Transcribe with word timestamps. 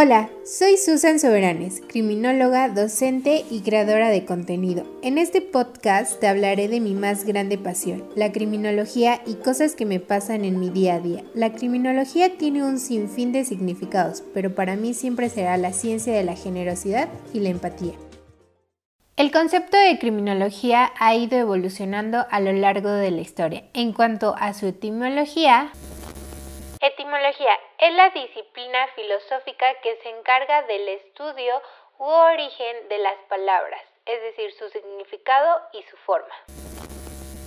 Hola, 0.00 0.30
soy 0.44 0.76
Susan 0.76 1.18
Soberanes, 1.18 1.82
criminóloga, 1.88 2.68
docente 2.68 3.44
y 3.50 3.62
creadora 3.62 4.10
de 4.10 4.24
contenido. 4.24 4.84
En 5.02 5.18
este 5.18 5.40
podcast 5.40 6.20
te 6.20 6.28
hablaré 6.28 6.68
de 6.68 6.78
mi 6.78 6.94
más 6.94 7.24
grande 7.24 7.58
pasión, 7.58 8.08
la 8.14 8.30
criminología 8.30 9.20
y 9.26 9.34
cosas 9.34 9.74
que 9.74 9.86
me 9.86 9.98
pasan 9.98 10.44
en 10.44 10.60
mi 10.60 10.70
día 10.70 10.94
a 10.94 11.00
día. 11.00 11.24
La 11.34 11.50
criminología 11.50 12.36
tiene 12.38 12.62
un 12.62 12.78
sinfín 12.78 13.32
de 13.32 13.44
significados, 13.44 14.22
pero 14.32 14.54
para 14.54 14.76
mí 14.76 14.94
siempre 14.94 15.28
será 15.30 15.56
la 15.56 15.72
ciencia 15.72 16.12
de 16.12 16.22
la 16.22 16.36
generosidad 16.36 17.08
y 17.34 17.40
la 17.40 17.48
empatía. 17.48 17.94
El 19.16 19.32
concepto 19.32 19.76
de 19.76 19.98
criminología 19.98 20.92
ha 21.00 21.16
ido 21.16 21.38
evolucionando 21.38 22.24
a 22.30 22.38
lo 22.38 22.52
largo 22.52 22.90
de 22.90 23.10
la 23.10 23.20
historia. 23.20 23.64
En 23.74 23.92
cuanto 23.92 24.36
a 24.38 24.54
su 24.54 24.66
etimología, 24.66 25.72
Etimología 26.80 27.50
es 27.78 27.94
la 27.94 28.10
disciplina 28.10 28.78
filosófica 28.96 29.66
que 29.82 29.96
se 30.02 30.10
encarga 30.10 30.62
del 30.62 30.88
estudio 30.88 31.62
u 31.98 32.04
origen 32.04 32.88
de 32.88 32.98
las 32.98 33.14
palabras, 33.28 33.80
es 34.04 34.20
decir, 34.22 34.52
su 34.58 34.68
significado 34.70 35.60
y 35.72 35.82
su 35.84 35.96
forma. 35.98 36.34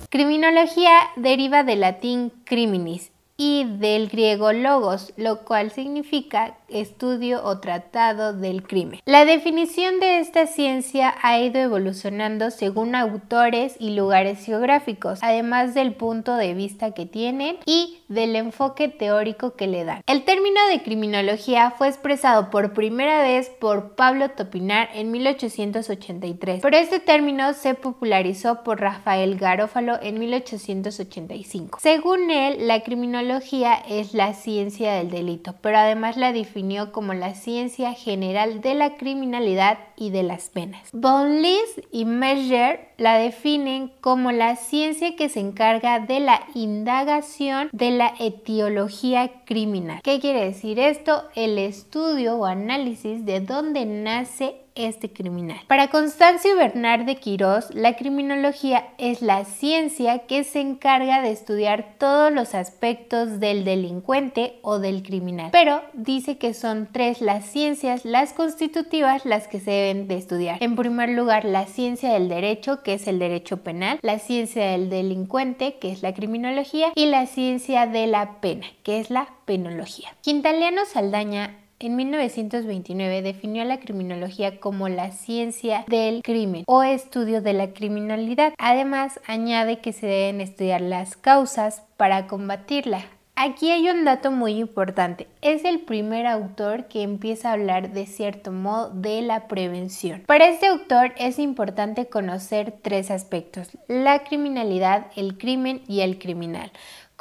Criminología 0.08 1.10
deriva 1.16 1.64
del 1.64 1.80
latín 1.80 2.30
criminis 2.44 3.11
y 3.44 3.64
del 3.64 4.08
griego 4.08 4.52
logos, 4.52 5.12
lo 5.16 5.40
cual 5.40 5.72
significa 5.72 6.58
estudio 6.68 7.42
o 7.44 7.58
tratado 7.58 8.32
del 8.32 8.62
crimen. 8.62 9.00
La 9.04 9.24
definición 9.24 9.98
de 9.98 10.20
esta 10.20 10.46
ciencia 10.46 11.12
ha 11.22 11.40
ido 11.40 11.58
evolucionando 11.58 12.52
según 12.52 12.94
autores 12.94 13.74
y 13.80 13.90
lugares 13.90 14.44
geográficos, 14.46 15.18
además 15.22 15.74
del 15.74 15.92
punto 15.94 16.36
de 16.36 16.54
vista 16.54 16.92
que 16.92 17.04
tienen 17.04 17.56
y 17.66 17.98
del 18.08 18.36
enfoque 18.36 18.88
teórico 18.88 19.56
que 19.56 19.66
le 19.66 19.84
dan. 19.84 20.02
El 20.06 20.24
término 20.24 20.60
de 20.70 20.82
criminología 20.82 21.72
fue 21.72 21.88
expresado 21.88 22.48
por 22.48 22.74
primera 22.74 23.22
vez 23.22 23.50
por 23.60 23.96
Pablo 23.96 24.30
Topinar 24.30 24.88
en 24.94 25.10
1883, 25.10 26.60
pero 26.62 26.76
este 26.76 27.00
término 27.00 27.54
se 27.54 27.74
popularizó 27.74 28.62
por 28.62 28.80
Rafael 28.80 29.36
Garófalo 29.36 29.98
en 30.00 30.20
1885. 30.20 31.80
Según 31.82 32.30
él, 32.30 32.68
la 32.68 32.82
criminología 32.82 33.31
es 33.38 34.14
la 34.14 34.34
ciencia 34.34 34.94
del 34.94 35.10
delito, 35.10 35.54
pero 35.60 35.78
además 35.78 36.16
la 36.16 36.32
definición 36.32 36.90
como 36.90 37.14
la 37.14 37.34
ciencia 37.34 37.92
general 37.92 38.60
de 38.60 38.74
la 38.74 38.96
criminalidad 38.96 39.78
y 39.96 40.10
de 40.10 40.22
las 40.22 40.48
penas. 40.50 40.88
Bonlis 40.92 41.80
y 41.90 42.04
Measure 42.04 42.88
la 42.98 43.18
definen 43.18 43.92
como 44.00 44.32
la 44.32 44.56
ciencia 44.56 45.16
que 45.16 45.28
se 45.28 45.40
encarga 45.40 46.00
de 46.00 46.20
la 46.20 46.42
indagación 46.54 47.68
de 47.72 47.90
la 47.90 48.14
etiología 48.18 49.44
criminal. 49.44 50.00
¿Qué 50.02 50.20
quiere 50.20 50.44
decir 50.44 50.78
esto? 50.78 51.24
El 51.34 51.58
estudio 51.58 52.36
o 52.36 52.46
análisis 52.46 53.24
de 53.24 53.40
dónde 53.40 53.86
nace 53.86 54.56
este 54.74 55.12
criminal. 55.12 55.58
Para 55.66 55.88
Constancio 55.88 56.56
Bernard 56.56 57.04
de 57.04 57.16
Quirós, 57.16 57.74
la 57.74 57.96
criminología 57.96 58.88
es 58.98 59.22
la 59.22 59.44
ciencia 59.44 60.20
que 60.20 60.44
se 60.44 60.60
encarga 60.60 61.22
de 61.22 61.30
estudiar 61.30 61.94
todos 61.98 62.32
los 62.32 62.54
aspectos 62.54 63.40
del 63.40 63.64
delincuente 63.64 64.58
o 64.62 64.78
del 64.78 65.02
criminal, 65.02 65.50
pero 65.52 65.82
dice 65.92 66.38
que 66.38 66.54
son 66.54 66.88
tres 66.90 67.20
las 67.20 67.44
ciencias, 67.44 68.04
las 68.04 68.32
constitutivas, 68.32 69.24
las 69.24 69.48
que 69.48 69.60
se 69.60 69.70
deben 69.70 70.08
de 70.08 70.16
estudiar. 70.16 70.62
En 70.62 70.76
primer 70.76 71.10
lugar, 71.10 71.44
la 71.44 71.66
ciencia 71.66 72.12
del 72.12 72.28
derecho, 72.28 72.82
que 72.82 72.94
es 72.94 73.06
el 73.06 73.18
derecho 73.18 73.58
penal, 73.58 73.98
la 74.02 74.18
ciencia 74.18 74.70
del 74.70 74.90
delincuente, 74.90 75.74
que 75.78 75.92
es 75.92 76.02
la 76.02 76.14
criminología, 76.14 76.92
y 76.94 77.06
la 77.06 77.26
ciencia 77.26 77.86
de 77.86 78.06
la 78.06 78.40
pena, 78.40 78.66
que 78.82 79.00
es 79.00 79.10
la 79.10 79.28
penología. 79.44 80.14
Quintaliano 80.22 80.84
Saldaña 80.84 81.61
en 81.82 81.96
1929 81.96 83.22
definió 83.22 83.64
la 83.64 83.80
criminología 83.80 84.60
como 84.60 84.88
la 84.88 85.10
ciencia 85.10 85.84
del 85.88 86.22
crimen 86.22 86.64
o 86.66 86.82
estudio 86.82 87.42
de 87.42 87.52
la 87.52 87.72
criminalidad. 87.72 88.54
Además, 88.58 89.20
añade 89.26 89.80
que 89.80 89.92
se 89.92 90.06
deben 90.06 90.40
estudiar 90.40 90.80
las 90.80 91.16
causas 91.16 91.82
para 91.96 92.26
combatirla. 92.26 93.04
Aquí 93.34 93.70
hay 93.70 93.88
un 93.88 94.04
dato 94.04 94.30
muy 94.30 94.60
importante. 94.60 95.26
Es 95.40 95.64
el 95.64 95.80
primer 95.80 96.26
autor 96.26 96.86
que 96.86 97.02
empieza 97.02 97.48
a 97.48 97.54
hablar 97.54 97.90
de 97.92 98.06
cierto 98.06 98.52
modo 98.52 98.90
de 98.90 99.22
la 99.22 99.48
prevención. 99.48 100.22
Para 100.26 100.48
este 100.48 100.66
autor 100.66 101.12
es 101.16 101.38
importante 101.38 102.06
conocer 102.06 102.74
tres 102.82 103.10
aspectos, 103.10 103.70
la 103.88 104.22
criminalidad, 104.22 105.06
el 105.16 105.38
crimen 105.38 105.82
y 105.88 106.02
el 106.02 106.18
criminal. 106.18 106.70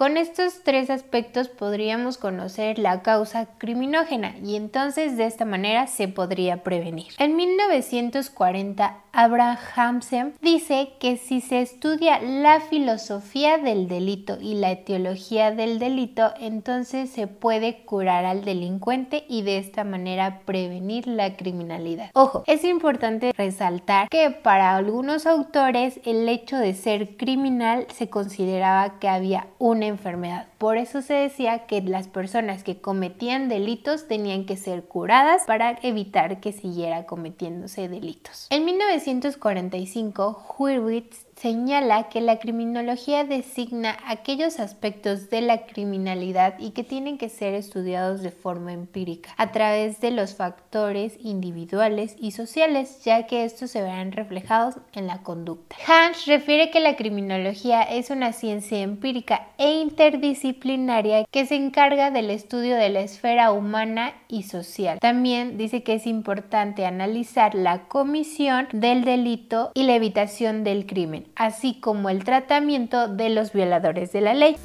Con 0.02 0.18
estos 0.18 0.64
tres 0.64 0.90
aspectos 0.90 1.48
podríamos 1.48 2.18
conocer 2.18 2.80
la 2.80 3.04
causa 3.04 3.46
criminógena 3.60 4.34
y 4.44 4.56
entonces 4.56 5.16
de 5.16 5.28
esta 5.28 5.46
manera 5.46 5.86
se 5.86 6.08
podría 6.08 6.64
prevenir. 6.64 7.14
En 7.20 7.36
1940, 7.36 8.98
Abraham 9.14 9.58
Hamsen 9.76 10.34
dice 10.42 10.94
que 11.00 11.18
si 11.18 11.42
se 11.42 11.62
estudia 11.62 12.22
la 12.22 12.62
filosofía 12.62 13.58
del 13.58 13.90
delito 13.90 14.38
y 14.40 14.54
la 14.56 14.72
etiología 14.72 15.52
del 15.52 15.80
delito, 15.80 16.32
entonces 16.40 17.10
se 17.10 17.28
puede 17.28 17.84
curar 17.84 18.24
al 18.24 18.46
delincuente 18.46 19.26
y 19.28 19.42
de 19.42 19.58
esta 19.58 19.84
manera 19.84 20.40
prevenir 20.46 21.08
la 21.08 21.36
criminalidad. 21.36 22.10
Ojo, 22.14 22.44
es 22.48 22.64
importante 22.64 23.34
resaltar 23.38 24.08
que 24.08 24.32
para 24.32 24.76
algunos 24.78 25.26
autores 25.26 26.00
el 26.06 26.30
hecho 26.30 26.58
de 26.58 26.74
ser 26.74 27.18
criminal 27.18 27.88
se 27.94 28.10
consideraba 28.10 28.98
que 29.00 29.10
había 29.10 29.48
una 29.60 29.88
enfermedad. 29.88 30.51
Por 30.62 30.78
eso 30.78 31.02
se 31.02 31.16
decía 31.16 31.66
que 31.66 31.82
las 31.82 32.08
personas 32.08 32.64
que 32.64 32.80
cometían 32.80 33.50
delitos 33.50 34.08
tenían 34.08 34.46
que 34.46 34.58
ser 34.58 34.84
curadas 34.84 35.46
para 35.46 35.80
evitar 35.82 36.40
que 36.40 36.52
siguiera 36.52 37.08
cometiéndose 37.08 37.90
delitos. 37.90 38.46
En 38.52 38.66
1945, 38.66 40.46
Hurwitz 40.60 41.26
señala 41.36 42.10
que 42.10 42.22
la 42.22 42.40
criminología 42.40 43.24
designa 43.24 43.98
aquellos 44.06 44.60
aspectos 44.60 45.30
de 45.30 45.42
la 45.42 45.66
criminalidad 45.66 46.56
y 46.60 46.72
que 46.72 46.84
tienen 46.84 47.18
que 47.18 47.30
ser 47.30 47.54
estudiados 47.54 48.22
de 48.22 48.32
forma 48.32 48.74
empírica 48.74 49.32
a 49.38 49.52
través 49.52 50.02
de 50.02 50.12
los 50.12 50.36
factores 50.36 51.18
individuales 51.20 52.16
y 52.20 52.32
sociales, 52.32 53.04
ya 53.04 53.28
que 53.28 53.44
estos 53.44 53.72
se 53.72 53.82
verán 53.82 54.12
reflejados 54.12 54.76
en 54.94 55.08
la 55.08 55.24
conducta. 55.24 55.76
Hans 55.88 56.26
refiere 56.26 56.70
que 56.70 56.80
la 56.80 56.96
criminología 56.96 57.82
es 57.82 58.10
una 58.10 58.34
ciencia 58.34 58.80
empírica 58.80 59.48
e 59.58 59.74
interdisciplinaria 59.74 61.26
que 61.26 61.46
se 61.46 61.56
encarga 61.56 62.12
del 62.12 62.30
estudio 62.30 62.76
de 62.76 62.90
la 62.90 63.02
esfera 63.02 63.52
humana 63.52 64.14
y 64.28 64.44
social. 64.44 65.00
También 65.00 65.58
dice 65.58 65.84
que 65.84 65.96
es 65.96 66.08
importante 66.08 66.86
analizar 66.86 67.56
la 67.56 67.88
comisión 67.88 68.68
del 68.72 69.04
delito 69.04 69.72
y 69.74 69.84
la 69.84 69.96
evitación 69.96 70.64
del 70.64 70.86
crimen 70.86 71.21
así 71.36 71.80
como 71.80 72.10
el 72.10 72.24
tratamiento 72.24 73.08
de 73.08 73.30
los 73.30 73.54
violadores 73.54 74.12
de 74.12 74.22
la 74.22 74.34
ley. 74.34 74.58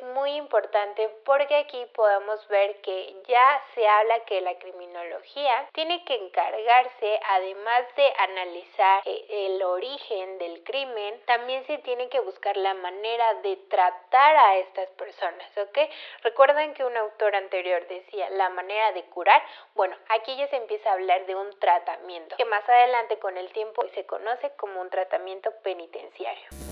Es 0.00 0.06
muy 0.14 0.30
importante 0.32 1.10
porque 1.26 1.54
aquí 1.56 1.84
podemos 1.94 2.46
ver 2.48 2.80
que 2.80 3.16
ya 3.28 3.62
se 3.74 3.86
habla 3.86 4.20
que 4.20 4.40
la 4.40 4.58
criminología 4.58 5.68
tiene 5.72 6.04
que 6.04 6.14
encargarse, 6.14 7.20
además 7.28 7.84
de 7.96 8.12
analizar 8.18 9.02
eh, 9.04 9.26
el 9.28 9.62
origen 9.62 10.38
del 10.38 10.64
crimen, 10.64 11.20
también 11.26 11.66
se 11.66 11.78
tiene 11.78 12.08
que 12.08 12.20
buscar 12.20 12.56
la 12.56 12.72
manera 12.74 13.34
de 13.42 13.56
tratar 13.68 14.36
a 14.36 14.56
estas 14.56 14.88
personas, 14.90 15.58
¿ok? 15.58 15.78
Recuerdan 16.22 16.72
que 16.72 16.84
un 16.84 16.96
autor 16.96 17.36
anterior 17.36 17.86
decía 17.86 18.30
la 18.30 18.48
manera 18.48 18.92
de 18.92 19.04
curar, 19.04 19.42
bueno, 19.74 19.96
aquí 20.08 20.34
ya 20.36 20.48
se 20.48 20.56
empieza 20.56 20.90
a 20.90 20.94
hablar 20.94 21.26
de 21.26 21.34
un 21.34 21.58
tratamiento 21.58 22.36
que 22.36 22.44
más 22.46 22.66
adelante 22.66 23.18
con 23.18 23.36
el 23.36 23.52
tiempo 23.52 23.86
se 23.88 24.06
conoce 24.06 24.50
como 24.56 24.80
un 24.80 24.88
tratamiento 24.88 25.50
penitenciario. 25.62 26.69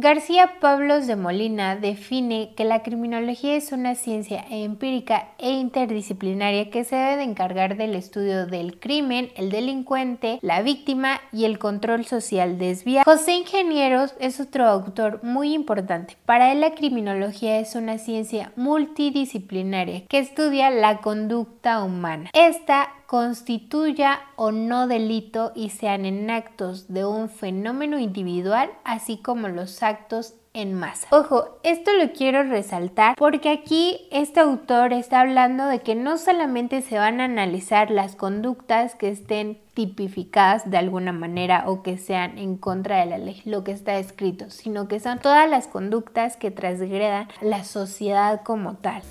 García 0.00 0.52
Pablos 0.60 1.06
de 1.06 1.14
Molina 1.14 1.76
define 1.76 2.54
que 2.56 2.64
la 2.64 2.82
criminología 2.82 3.54
es 3.54 3.70
una 3.70 3.94
ciencia 3.94 4.42
empírica 4.48 5.28
e 5.36 5.50
interdisciplinaria 5.50 6.70
que 6.70 6.84
se 6.84 6.96
debe 6.96 7.18
de 7.18 7.24
encargar 7.24 7.76
del 7.76 7.94
estudio 7.94 8.46
del 8.46 8.80
crimen, 8.80 9.30
el 9.36 9.50
delincuente, 9.50 10.38
la 10.40 10.62
víctima 10.62 11.20
y 11.34 11.44
el 11.44 11.58
control 11.58 12.06
social 12.06 12.56
desviado. 12.56 13.04
José 13.04 13.34
Ingenieros 13.34 14.14
es 14.18 14.40
otro 14.40 14.64
autor 14.64 15.22
muy 15.22 15.52
importante. 15.52 16.16
Para 16.24 16.50
él 16.50 16.62
la 16.62 16.74
criminología 16.74 17.58
es 17.58 17.74
una 17.74 17.98
ciencia 17.98 18.52
multidisciplinaria 18.56 20.06
que 20.06 20.18
estudia 20.18 20.70
la 20.70 21.02
conducta 21.02 21.84
humana. 21.84 22.30
Esta 22.32 22.88
constituya 23.10 24.20
o 24.36 24.52
no 24.52 24.86
delito 24.86 25.50
y 25.56 25.70
sean 25.70 26.04
en 26.04 26.30
actos 26.30 26.86
de 26.86 27.04
un 27.04 27.28
fenómeno 27.28 27.98
individual, 27.98 28.70
así 28.84 29.16
como 29.16 29.48
los 29.48 29.82
actos 29.82 30.34
en 30.54 30.74
masa. 30.74 31.08
Ojo, 31.10 31.58
esto 31.64 31.90
lo 31.92 32.12
quiero 32.12 32.44
resaltar 32.44 33.16
porque 33.16 33.48
aquí 33.48 34.06
este 34.12 34.38
autor 34.38 34.92
está 34.92 35.22
hablando 35.22 35.66
de 35.66 35.80
que 35.80 35.96
no 35.96 36.18
solamente 36.18 36.82
se 36.82 36.98
van 36.98 37.20
a 37.20 37.24
analizar 37.24 37.90
las 37.90 38.14
conductas 38.14 38.94
que 38.94 39.08
estén 39.08 39.58
tipificadas 39.74 40.70
de 40.70 40.78
alguna 40.78 41.10
manera 41.10 41.64
o 41.66 41.82
que 41.82 41.98
sean 41.98 42.38
en 42.38 42.56
contra 42.56 43.00
de 43.00 43.06
la 43.06 43.18
ley, 43.18 43.42
lo 43.44 43.64
que 43.64 43.72
está 43.72 43.98
escrito, 43.98 44.50
sino 44.50 44.86
que 44.86 45.00
son 45.00 45.18
todas 45.18 45.50
las 45.50 45.66
conductas 45.66 46.36
que 46.36 46.52
transgredan 46.52 47.26
la 47.40 47.64
sociedad 47.64 48.42
como 48.44 48.74
tal. 48.74 49.02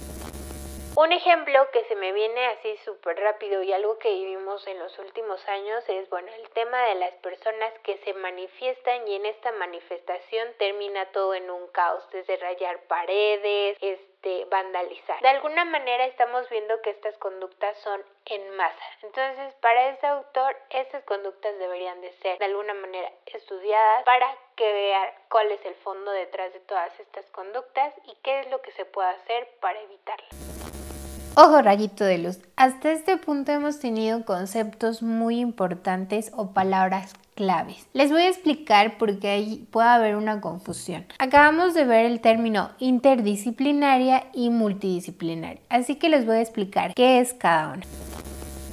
Un 1.02 1.14
ejemplo 1.14 1.66
que 1.72 1.86
se 1.86 1.96
me 1.96 2.12
viene 2.12 2.46
así 2.48 2.76
súper 2.84 3.18
rápido 3.18 3.64
y 3.64 3.72
algo 3.72 3.98
que 4.00 4.10
vivimos 4.10 4.68
en 4.68 4.80
los 4.80 5.00
últimos 5.00 5.48
años 5.48 5.82
es, 5.88 6.10
bueno, 6.10 6.28
el 6.34 6.50
tema 6.50 6.78
de 6.88 6.96
las 6.96 7.14
personas 7.22 7.72
que 7.84 8.00
se 8.00 8.14
manifiestan 8.16 9.08
y 9.08 9.16
en 9.16 9.26
esta 9.26 9.54
manifestación 9.54 10.50
termina 10.58 11.06
todo 11.14 11.36
en 11.36 11.50
un 11.50 11.68
caos, 11.70 12.04
desde 12.12 12.36
rayar 12.36 12.82
paredes, 12.88 13.78
este, 13.80 14.44
vandalizar. 14.52 15.22
De 15.22 15.30
alguna 15.30 15.64
manera 15.64 16.04
estamos 16.04 16.50
viendo 16.50 16.82
que 16.82 16.90
estas 16.90 17.18
conductas 17.18 17.78
son 17.78 18.04
en 18.26 18.58
masa. 18.58 18.84
Entonces, 19.02 19.54
para 19.62 19.92
este 19.92 20.06
autor, 20.06 20.54
estas 20.70 21.06
conductas 21.06 21.58
deberían 21.60 22.02
de 22.02 22.12
ser 22.16 22.38
de 22.40 22.44
alguna 22.44 22.74
manera 22.74 23.10
estudiadas 23.26 24.04
para 24.04 24.36
que 24.58 24.70
vean 24.74 25.14
cuál 25.30 25.50
es 25.50 25.64
el 25.64 25.76
fondo 25.76 26.12
detrás 26.12 26.52
de 26.52 26.60
todas 26.60 27.00
estas 27.00 27.26
conductas 27.32 27.94
y 28.04 28.16
qué 28.16 28.42
es 28.42 28.52
lo 28.52 28.62
que 28.62 28.72
se 28.74 28.84
puede 28.84 29.08
hacer 29.08 29.48
para 29.62 29.80
evitarlas. 29.80 30.59
Ojo 31.36 31.62
rayito 31.62 32.04
de 32.04 32.18
luz, 32.18 32.40
hasta 32.56 32.92
este 32.92 33.16
punto 33.18 33.52
hemos 33.52 33.80
tenido 33.80 34.26
conceptos 34.26 35.02
muy 35.02 35.40
importantes 35.40 36.32
o 36.36 36.52
palabras 36.52 37.14
claves. 37.36 37.88
Les 37.94 38.12
voy 38.12 38.24
a 38.24 38.30
explicar 38.30 38.98
por 38.98 39.20
qué 39.20 39.30
ahí 39.30 39.68
puede 39.72 39.88
haber 39.88 40.16
una 40.18 40.42
confusión. 40.42 41.06
Acabamos 41.18 41.74
de 41.74 41.86
ver 41.86 42.06
el 42.06 42.20
término 42.20 42.72
interdisciplinaria 42.80 44.26
y 44.34 44.50
multidisciplinaria, 44.50 45.62
así 45.70 45.96
que 45.96 46.10
les 46.10 46.26
voy 46.26 46.38
a 46.38 46.42
explicar 46.42 46.94
qué 46.94 47.20
es 47.20 47.34
cada 47.34 47.74
uno. 47.74 47.84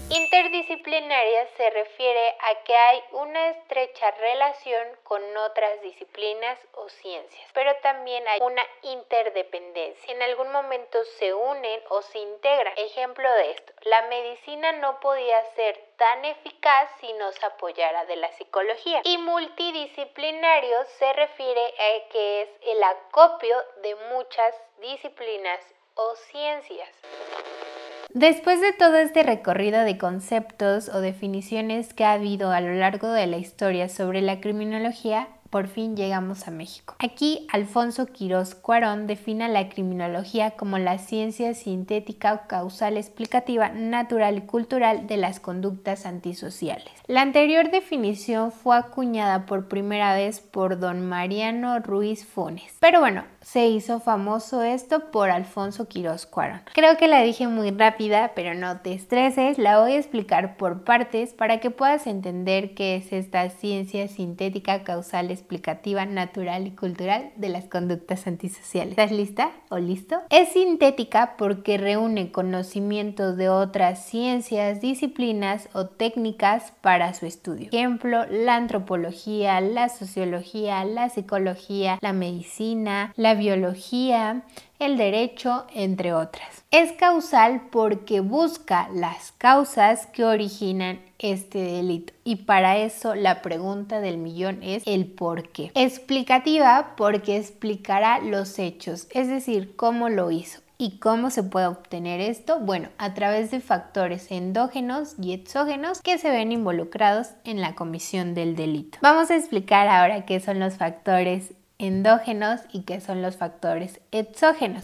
Interdisciplinaria 0.09 1.49
se 1.57 1.69
refiere 1.71 2.37
a 2.39 2.63
que 2.63 2.77
hay 2.77 3.03
una 3.11 3.49
estrecha 3.49 4.09
relación 4.13 4.87
con 5.03 5.21
otras 5.37 5.81
disciplinas 5.83 6.57
o 6.75 6.89
ciencias, 6.89 7.51
pero 7.53 7.75
también 7.83 8.27
hay 8.29 8.41
una 8.41 8.65
interdependencia. 8.83 10.15
En 10.15 10.23
algún 10.23 10.53
momento 10.53 11.03
se 11.19 11.35
unen 11.35 11.81
o 11.89 12.03
se 12.03 12.21
integran. 12.21 12.73
Ejemplo 12.77 13.29
de 13.33 13.51
esto, 13.51 13.73
la 13.83 14.03
medicina 14.03 14.71
no 14.73 15.01
podía 15.01 15.43
ser 15.57 15.77
tan 15.97 16.25
eficaz 16.25 16.89
si 17.01 17.13
no 17.15 17.33
se 17.33 17.45
apoyara 17.45 18.05
de 18.05 18.15
la 18.15 18.31
psicología. 18.33 19.01
Y 19.03 19.19
multidisciplinario 19.19 20.85
se 20.99 21.13
refiere 21.15 21.67
a 21.67 22.09
que 22.11 22.43
es 22.43 22.49
el 22.63 22.81
acopio 22.85 23.57
de 23.83 23.97
muchas 24.13 24.55
disciplinas 24.79 25.61
o 25.97 26.15
ciencias. 26.15 26.91
Después 28.17 28.63
de 28.63 28.73
todo 28.73 28.97
este 28.97 29.23
recorrido 29.23 29.83
de 29.83 29.99
conceptos 29.99 30.89
o 30.89 31.03
definiciones 31.03 31.93
que 31.93 32.07
ha 32.07 32.13
habido 32.13 32.51
a 32.51 32.63
lo 32.63 32.73
largo 32.73 33.09
de 33.09 33.27
la 33.27 33.37
historia 33.37 33.91
sobre 33.91 34.23
la 34.23 34.41
criminología, 34.41 35.29
por 35.51 35.69
fin 35.69 35.97
llegamos 35.97 36.49
a 36.49 36.51
México. 36.51 36.95
Aquí 36.99 37.47
Alfonso 37.53 38.07
Quirós 38.07 38.55
Cuarón 38.55 39.07
define 39.07 39.49
la 39.49 39.69
criminología 39.69 40.53
como 40.53 40.79
la 40.79 40.99
ciencia 40.99 41.55
sintética 41.55 42.35
o 42.35 42.49
causal 42.49 42.97
explicativa, 42.97 43.69
natural 43.69 44.39
y 44.39 44.41
cultural 44.43 45.07
de 45.07 45.17
las 45.17 45.41
conductas 45.41 46.07
antisociales. 46.07 46.91
La 47.07 47.23
anterior 47.23 47.71
definición 47.71 48.53
fue 48.53 48.77
acuñada 48.77 49.47
por 49.47 49.69
primera 49.69 50.15
vez 50.15 50.41
por 50.41 50.79
don 50.79 51.09
Mariano 51.09 51.79
Ruiz 51.79 52.27
Funes. 52.27 52.75
Pero 52.81 53.01
bueno, 53.01 53.25
se 53.41 53.69
hizo 53.69 54.01
famoso 54.01 54.63
esto 54.63 55.11
por 55.11 55.31
Alfonso 55.31 55.89
Quirós 55.89 56.27
Cuarón. 56.27 56.63
Creo 56.75 56.97
que 56.97 57.07
la 57.07 57.23
dije 57.23 57.47
muy 57.47 57.71
rápida, 57.71 58.33
pero 58.35 58.55
no 58.55 58.81
te 58.81 58.93
estreses, 58.93 59.59
la 59.59 59.81
voy 59.81 59.93
a 59.93 59.99
explicar 59.99 60.57
por 60.57 60.85
partes 60.85 61.33
para 61.33 61.61
que 61.61 61.71
puedas 61.71 62.07
entender 62.07 62.75
qué 62.75 62.97
es 62.97 63.13
esta 63.13 63.49
ciencia 63.51 64.09
sintética 64.09 64.83
causal 64.83 65.31
explicativa, 65.37 66.05
natural 66.05 66.67
y 66.67 66.71
cultural 66.73 67.33
de 67.37 67.49
las 67.49 67.67
conductas 67.67 68.27
antisociales. 68.27 68.93
¿Estás 68.93 69.13
lista 69.13 69.51
o 69.69 69.79
listo? 69.79 70.17
Es 70.31 70.51
sintética 70.51 71.35
porque 71.39 71.79
reúne 71.79 72.33
conocimientos 72.33 73.37
de 73.37 73.49
otras 73.49 74.05
ciencias, 74.05 74.81
disciplinas 74.81 75.69
o 75.73 75.87
técnicas 75.87 76.73
para 76.81 77.15
su 77.15 77.27
estudio. 77.27 77.69
Ejemplo, 77.69 78.27
la 78.31 78.57
antropología, 78.57 79.61
la 79.61 79.89
sociología, 79.89 80.85
la 80.85 81.09
psicología, 81.09 81.99
la 82.01 82.13
medicina, 82.13 83.13
la 83.17 83.35
biología, 83.35 84.43
el 84.79 84.97
derecho, 84.97 85.67
entre 85.75 86.13
otras. 86.13 86.65
Es 86.71 86.93
causal 86.93 87.69
porque 87.71 88.21
busca 88.21 88.89
las 88.93 89.33
causas 89.33 90.07
que 90.07 90.25
originan 90.25 91.01
este 91.19 91.59
delito 91.59 92.13
y 92.25 92.37
para 92.37 92.77
eso 92.77 93.15
la 93.15 93.41
pregunta 93.41 94.01
del 94.01 94.19
millón 94.19 94.63
es 94.63 94.83
el 94.87 95.07
por 95.07 95.49
qué. 95.49 95.71
Explicativa 95.75 96.95
porque 96.97 97.37
explicará 97.37 98.19
los 98.19 98.59
hechos, 98.59 99.07
es 99.11 99.29
decir, 99.29 99.77
cómo 99.77 100.09
lo 100.09 100.31
hizo. 100.31 100.61
¿Y 100.79 100.99
cómo 100.99 101.31
se 101.31 101.43
puede 101.43 101.69
obtener 101.69 102.21
esto? 102.21 102.61
Bueno, 102.61 102.91
a 102.99 103.15
través 103.15 103.51
de 103.51 103.61
factores 103.61 104.31
endógenos 104.31 105.15
y 105.19 105.33
exógenos 105.33 106.03
que 106.03 106.19
se 106.19 106.31
ven 106.31 106.53
involucrados 106.53 107.29
en 107.45 107.63
la 107.63 107.75
comisión 107.75 108.35
del 108.35 108.57
delito. 108.57 108.99
Vamos 109.01 109.31
a 109.31 109.37
explicar 109.37 109.89
ahora 109.89 110.27
qué 110.27 110.39
son 110.39 110.61
los 110.61 110.75
factores 110.75 111.55
endógenos 111.79 112.61
y 112.73 112.83
qué 112.83 113.01
son 113.01 113.23
los 113.23 113.37
factores 113.37 114.01
exógenos. 114.13 114.83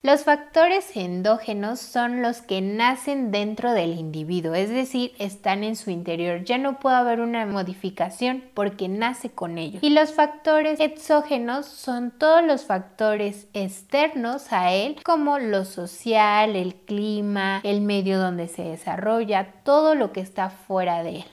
Los 0.00 0.22
factores 0.22 0.96
endógenos 0.96 1.80
son 1.80 2.22
los 2.22 2.40
que 2.40 2.60
nacen 2.60 3.32
dentro 3.32 3.72
del 3.72 3.98
individuo, 3.98 4.54
es 4.54 4.70
decir, 4.70 5.12
están 5.18 5.64
en 5.64 5.74
su 5.74 5.90
interior. 5.90 6.44
Ya 6.44 6.56
no 6.56 6.78
puede 6.78 6.94
haber 6.94 7.20
una 7.20 7.44
modificación 7.46 8.44
porque 8.54 8.88
nace 8.88 9.30
con 9.30 9.58
ellos. 9.58 9.82
Y 9.82 9.90
los 9.90 10.12
factores 10.12 10.78
exógenos 10.78 11.66
son 11.66 12.12
todos 12.12 12.44
los 12.44 12.64
factores 12.64 13.48
externos 13.54 14.52
a 14.52 14.72
él, 14.72 14.96
como 15.02 15.40
lo 15.40 15.64
social, 15.64 16.54
el 16.54 16.76
clima, 16.76 17.60
el 17.64 17.80
medio 17.80 18.20
donde 18.20 18.46
se 18.46 18.62
desarrolla, 18.62 19.52
todo 19.64 19.96
lo 19.96 20.12
que 20.12 20.20
está 20.20 20.48
fuera 20.48 21.02
de 21.02 21.16
él. 21.16 21.24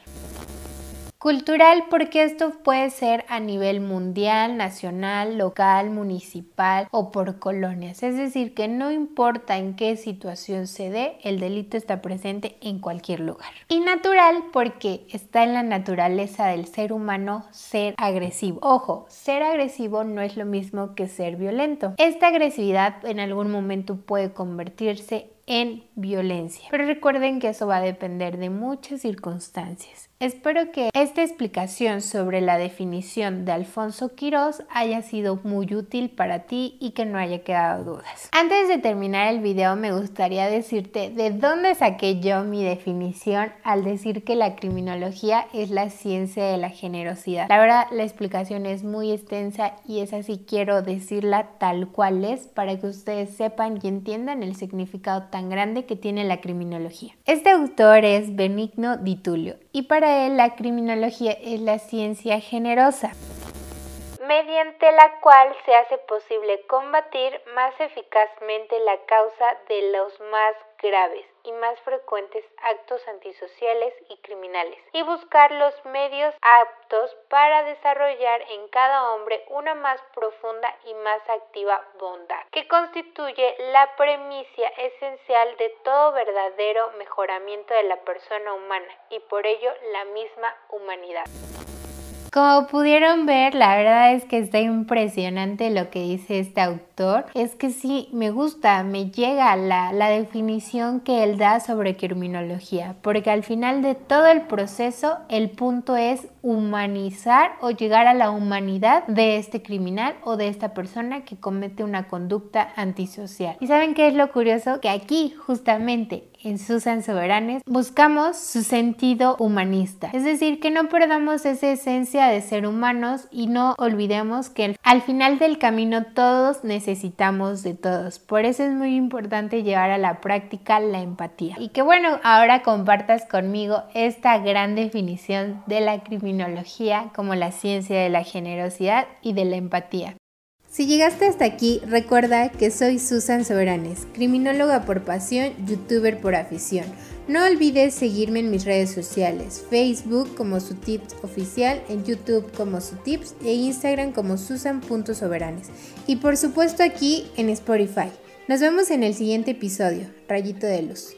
Cultural 1.26 1.86
porque 1.90 2.22
esto 2.22 2.52
puede 2.64 2.92
ser 2.92 3.26
a 3.30 3.40
nivel 3.40 3.82
mundial, 3.82 4.58
nacional, 4.58 5.40
local, 5.40 5.90
municipal 5.90 6.88
o 6.92 7.12
por 7.12 7.40
colonias. 7.40 8.04
Es 8.04 8.16
decir, 8.16 8.54
que 8.54 8.68
no 8.68 8.92
importa 8.92 9.58
en 9.58 9.76
qué 9.76 9.98
situación 9.98 10.68
se 10.68 10.92
dé, 10.92 11.18
el 11.24 11.40
delito 11.40 11.78
está 11.78 12.00
presente 12.00 12.58
en 12.62 12.78
cualquier 12.78 13.22
lugar. 13.22 13.50
Y 13.70 13.80
natural 13.80 14.44
porque 14.54 15.08
está 15.10 15.44
en 15.44 15.54
la 15.56 15.64
naturaleza 15.64 16.46
del 16.46 16.68
ser 16.68 16.94
humano 16.94 17.48
ser 17.50 17.96
agresivo. 17.98 18.60
Ojo, 18.62 19.08
ser 19.10 19.42
agresivo 19.42 20.04
no 20.04 20.22
es 20.22 20.38
lo 20.38 20.46
mismo 20.46 20.94
que 20.94 21.08
ser 21.08 21.38
violento. 21.38 21.96
Esta 21.98 22.28
agresividad 22.28 23.04
en 23.04 23.20
algún 23.20 23.50
momento 23.50 23.96
puede 23.96 24.32
convertirse 24.32 25.32
en 25.48 25.84
violencia. 25.96 26.68
Pero 26.72 26.86
recuerden 26.86 27.40
que 27.40 27.50
eso 27.50 27.68
va 27.68 27.78
a 27.78 27.82
depender 27.82 28.38
de 28.38 28.50
muchas 28.50 29.02
circunstancias. 29.02 30.10
Espero 30.22 30.72
que 30.72 30.90
esta 30.94 31.24
explicación 31.24 32.02
sobre 32.02 32.40
la 32.40 32.58
definición 32.58 33.44
de 33.44 33.52
Alfonso 33.52 34.16
Quirós 34.16 34.64
haya 34.70 35.02
sido 35.02 35.42
muy 35.44 35.76
útil 35.76 36.10
para 36.10 36.44
ti 36.44 36.78
y 36.80 36.92
que 36.92 37.06
no 37.06 37.18
haya 37.18 37.44
quedado 37.44 37.84
dudas. 37.84 38.30
Antes 38.32 38.70
de 38.70 38.78
terminar 38.78 39.28
el 39.34 39.42
video 39.42 39.76
me 39.76 39.92
gustaría 39.92 40.48
decirte 40.48 41.10
de 41.10 41.32
dónde 41.32 41.76
saqué 41.76 42.22
yo 42.22 42.46
mi 42.46 42.64
definición 42.64 43.52
al 43.64 43.84
decir 43.84 44.24
que 44.24 44.38
la 44.38 44.56
criminología 44.56 45.48
es 45.54 45.70
la 45.70 45.90
ciencia 45.90 46.46
de 46.46 46.58
la 46.58 46.70
generosidad. 46.70 47.50
La 47.50 47.60
verdad 47.60 47.88
la 47.92 48.04
explicación 48.04 48.66
es 48.66 48.86
muy 48.86 49.12
extensa 49.12 49.74
y 49.86 50.00
es 50.00 50.14
así 50.14 50.46
quiero 50.48 50.82
decirla 50.82 51.50
tal 51.60 51.90
cual 51.90 52.24
es 52.24 52.48
para 52.48 52.80
que 52.80 52.88
ustedes 52.88 53.32
sepan 53.36 53.80
y 53.84 53.90
entiendan 53.90 54.44
el 54.44 54.56
significado 54.56 55.24
tan 55.36 55.50
grande 55.50 55.86
que 55.86 55.98
tiene 55.98 56.24
la 56.24 56.40
criminología. 56.40 57.14
Este 57.26 57.50
autor 57.50 58.06
es 58.06 58.38
Benigno 58.38 58.96
Di 58.96 59.22
Tulio 59.22 59.56
y 59.74 59.82
para 59.82 60.26
él 60.26 60.38
la 60.38 60.56
criminología 60.56 61.34
es 61.34 61.60
la 61.60 61.78
ciencia 61.78 62.40
generosa 62.40 63.12
mediante 64.26 64.90
la 64.94 65.20
cual 65.20 65.54
se 65.66 65.76
hace 65.76 65.98
posible 66.08 66.66
combatir 66.68 67.34
más 67.54 67.74
eficazmente 67.82 68.80
la 68.80 68.98
causa 69.08 69.46
de 69.68 69.92
los 69.92 70.18
más 70.32 70.56
graves 70.82 71.35
y 71.46 71.52
más 71.54 71.80
frecuentes 71.82 72.46
actos 72.64 73.08
antisociales 73.08 73.94
y 74.10 74.18
criminales 74.18 74.80
y 74.94 75.04
buscar 75.04 75.52
los 75.52 75.74
medios 75.86 76.34
aptos 76.42 77.16
para 77.30 77.64
desarrollar 77.64 78.42
en 78.50 78.68
cada 78.70 79.12
hombre 79.12 79.44
una 79.50 79.76
más 79.76 80.02
profunda 80.14 80.76
y 80.86 80.94
más 80.96 81.22
activa 81.30 81.82
bondad, 82.00 82.44
que 82.52 82.68
constituye 82.68 83.56
la 83.72 83.96
premisa 83.96 84.68
esencial 84.78 85.56
de 85.58 85.70
todo 85.84 86.12
verdadero 86.14 86.92
mejoramiento 86.98 87.74
de 87.74 87.84
la 87.84 87.98
persona 87.98 88.54
humana 88.54 88.94
y 89.10 89.20
por 89.20 89.46
ello 89.46 89.72
la 89.92 90.06
misma 90.06 90.56
humanidad. 90.70 91.26
Como 92.36 92.68
pudieron 92.68 93.26
ver, 93.26 93.56
la 93.56 93.78
verdad 93.78 94.14
es 94.14 94.26
que 94.26 94.40
está 94.40 94.60
impresionante 94.60 95.70
lo 95.70 95.90
que 95.90 96.02
dice 96.02 96.40
este 96.40 96.60
autor. 96.60 97.28
Es 97.34 97.56
que 97.56 97.70
sí, 97.70 98.10
me 98.12 98.30
gusta, 98.30 98.84
me 98.84 99.10
llega 99.10 99.56
la, 99.56 99.94
la 99.94 100.10
definición 100.10 101.00
que 101.00 101.24
él 101.24 101.38
da 101.38 101.62
sobre 101.62 101.96
criminología, 101.96 102.98
porque 103.02 103.32
al 103.32 103.44
final 103.44 103.82
de 103.82 103.96
todo 103.96 104.28
el 104.28 104.42
proceso, 104.42 105.18
el 105.30 105.50
punto 105.50 105.96
es 105.96 106.28
humanizar 106.42 107.54
o 107.62 107.72
llegar 107.72 108.06
a 108.06 108.14
la 108.14 108.32
humanidad 108.32 109.08
de 109.08 109.38
este 109.38 109.62
criminal 109.62 110.18
o 110.26 110.36
de 110.36 110.50
esta 110.50 110.74
persona 110.74 111.24
que 111.24 111.38
comete 111.38 111.86
una 111.86 112.10
conducta 112.10 112.74
antisocial. 112.76 113.56
¿Y 113.62 113.68
saben 113.68 113.94
qué 113.94 114.10
es 114.10 114.14
lo 114.14 114.30
curioso? 114.34 114.82
Que 114.82 114.90
aquí, 114.90 115.34
justamente 115.48 116.26
en 116.46 116.60
Susan 116.60 117.04
Soberanes 117.04 117.64
buscamos 117.66 118.38
su 118.38 118.64
sentido 118.64 119.36
humanista, 119.40 120.10
es 120.14 120.24
decir, 120.24 120.60
que 120.60 120.70
no 120.70 120.88
perdamos 120.90 121.46
esa 121.46 121.72
esencia 121.72 122.28
de 122.28 122.42
ser 122.42 122.68
humanos 122.68 123.28
y 123.32 123.48
no 123.48 123.74
olvidemos 123.78 124.50
que 124.50 124.76
al 124.84 125.02
final 125.02 125.40
del 125.40 125.58
camino 125.58 126.06
todos 126.14 126.64
necesitamos 126.64 127.64
de 127.64 127.74
todos. 127.74 128.20
Por 128.20 128.46
eso 128.46 128.64
es 128.64 128.74
muy 128.74 128.96
importante 128.96 129.64
llevar 129.64 129.90
a 129.90 129.98
la 129.98 130.22
práctica 130.22 130.80
la 130.80 131.02
empatía. 131.02 131.56
Y 131.60 131.70
que 131.70 131.82
bueno, 131.82 132.20
ahora 132.24 132.62
compartas 132.62 133.26
conmigo 133.26 133.84
esta 133.94 134.38
gran 134.38 134.76
definición 134.76 135.64
de 135.66 135.82
la 135.82 136.04
criminología 136.04 137.10
como 137.16 137.34
la 137.36 137.52
ciencia 137.52 138.00
de 138.00 138.10
la 138.10 138.24
generosidad 138.24 139.08
y 139.22 139.34
de 139.34 139.46
la 139.46 139.56
empatía. 139.56 140.16
Si 140.76 140.88
llegaste 140.88 141.26
hasta 141.26 141.46
aquí, 141.46 141.80
recuerda 141.88 142.50
que 142.50 142.70
soy 142.70 143.00
Susan 143.00 143.46
Soberanes, 143.46 144.08
criminóloga 144.14 144.84
por 144.84 145.06
pasión, 145.06 145.54
youtuber 145.66 146.20
por 146.20 146.36
afición. 146.36 146.84
No 147.30 147.46
olvides 147.46 147.94
seguirme 147.94 148.42
en 148.42 148.52
mis 148.52 148.66
redes 148.66 148.92
sociales, 148.92 149.64
Facebook 149.70 150.36
como 150.36 150.60
su 150.60 150.76
tips 150.76 151.16
oficial, 151.24 151.82
en 151.88 152.04
YouTube 152.04 152.52
como 152.58 152.82
su 152.82 152.98
tips 152.98 153.36
e 153.46 153.54
Instagram 153.54 154.12
como 154.12 154.38
susan.soberanes. 154.38 155.70
Y 156.08 156.18
por 156.18 156.36
supuesto 156.36 156.84
aquí 156.84 157.26
en 157.38 157.48
Spotify. 157.52 158.12
Nos 158.50 158.60
vemos 158.60 158.92
en 158.92 159.04
el 159.04 159.14
siguiente 159.14 159.52
episodio, 159.52 160.08
Rayito 160.28 160.68
de 160.68 160.82
Luz. 160.82 161.16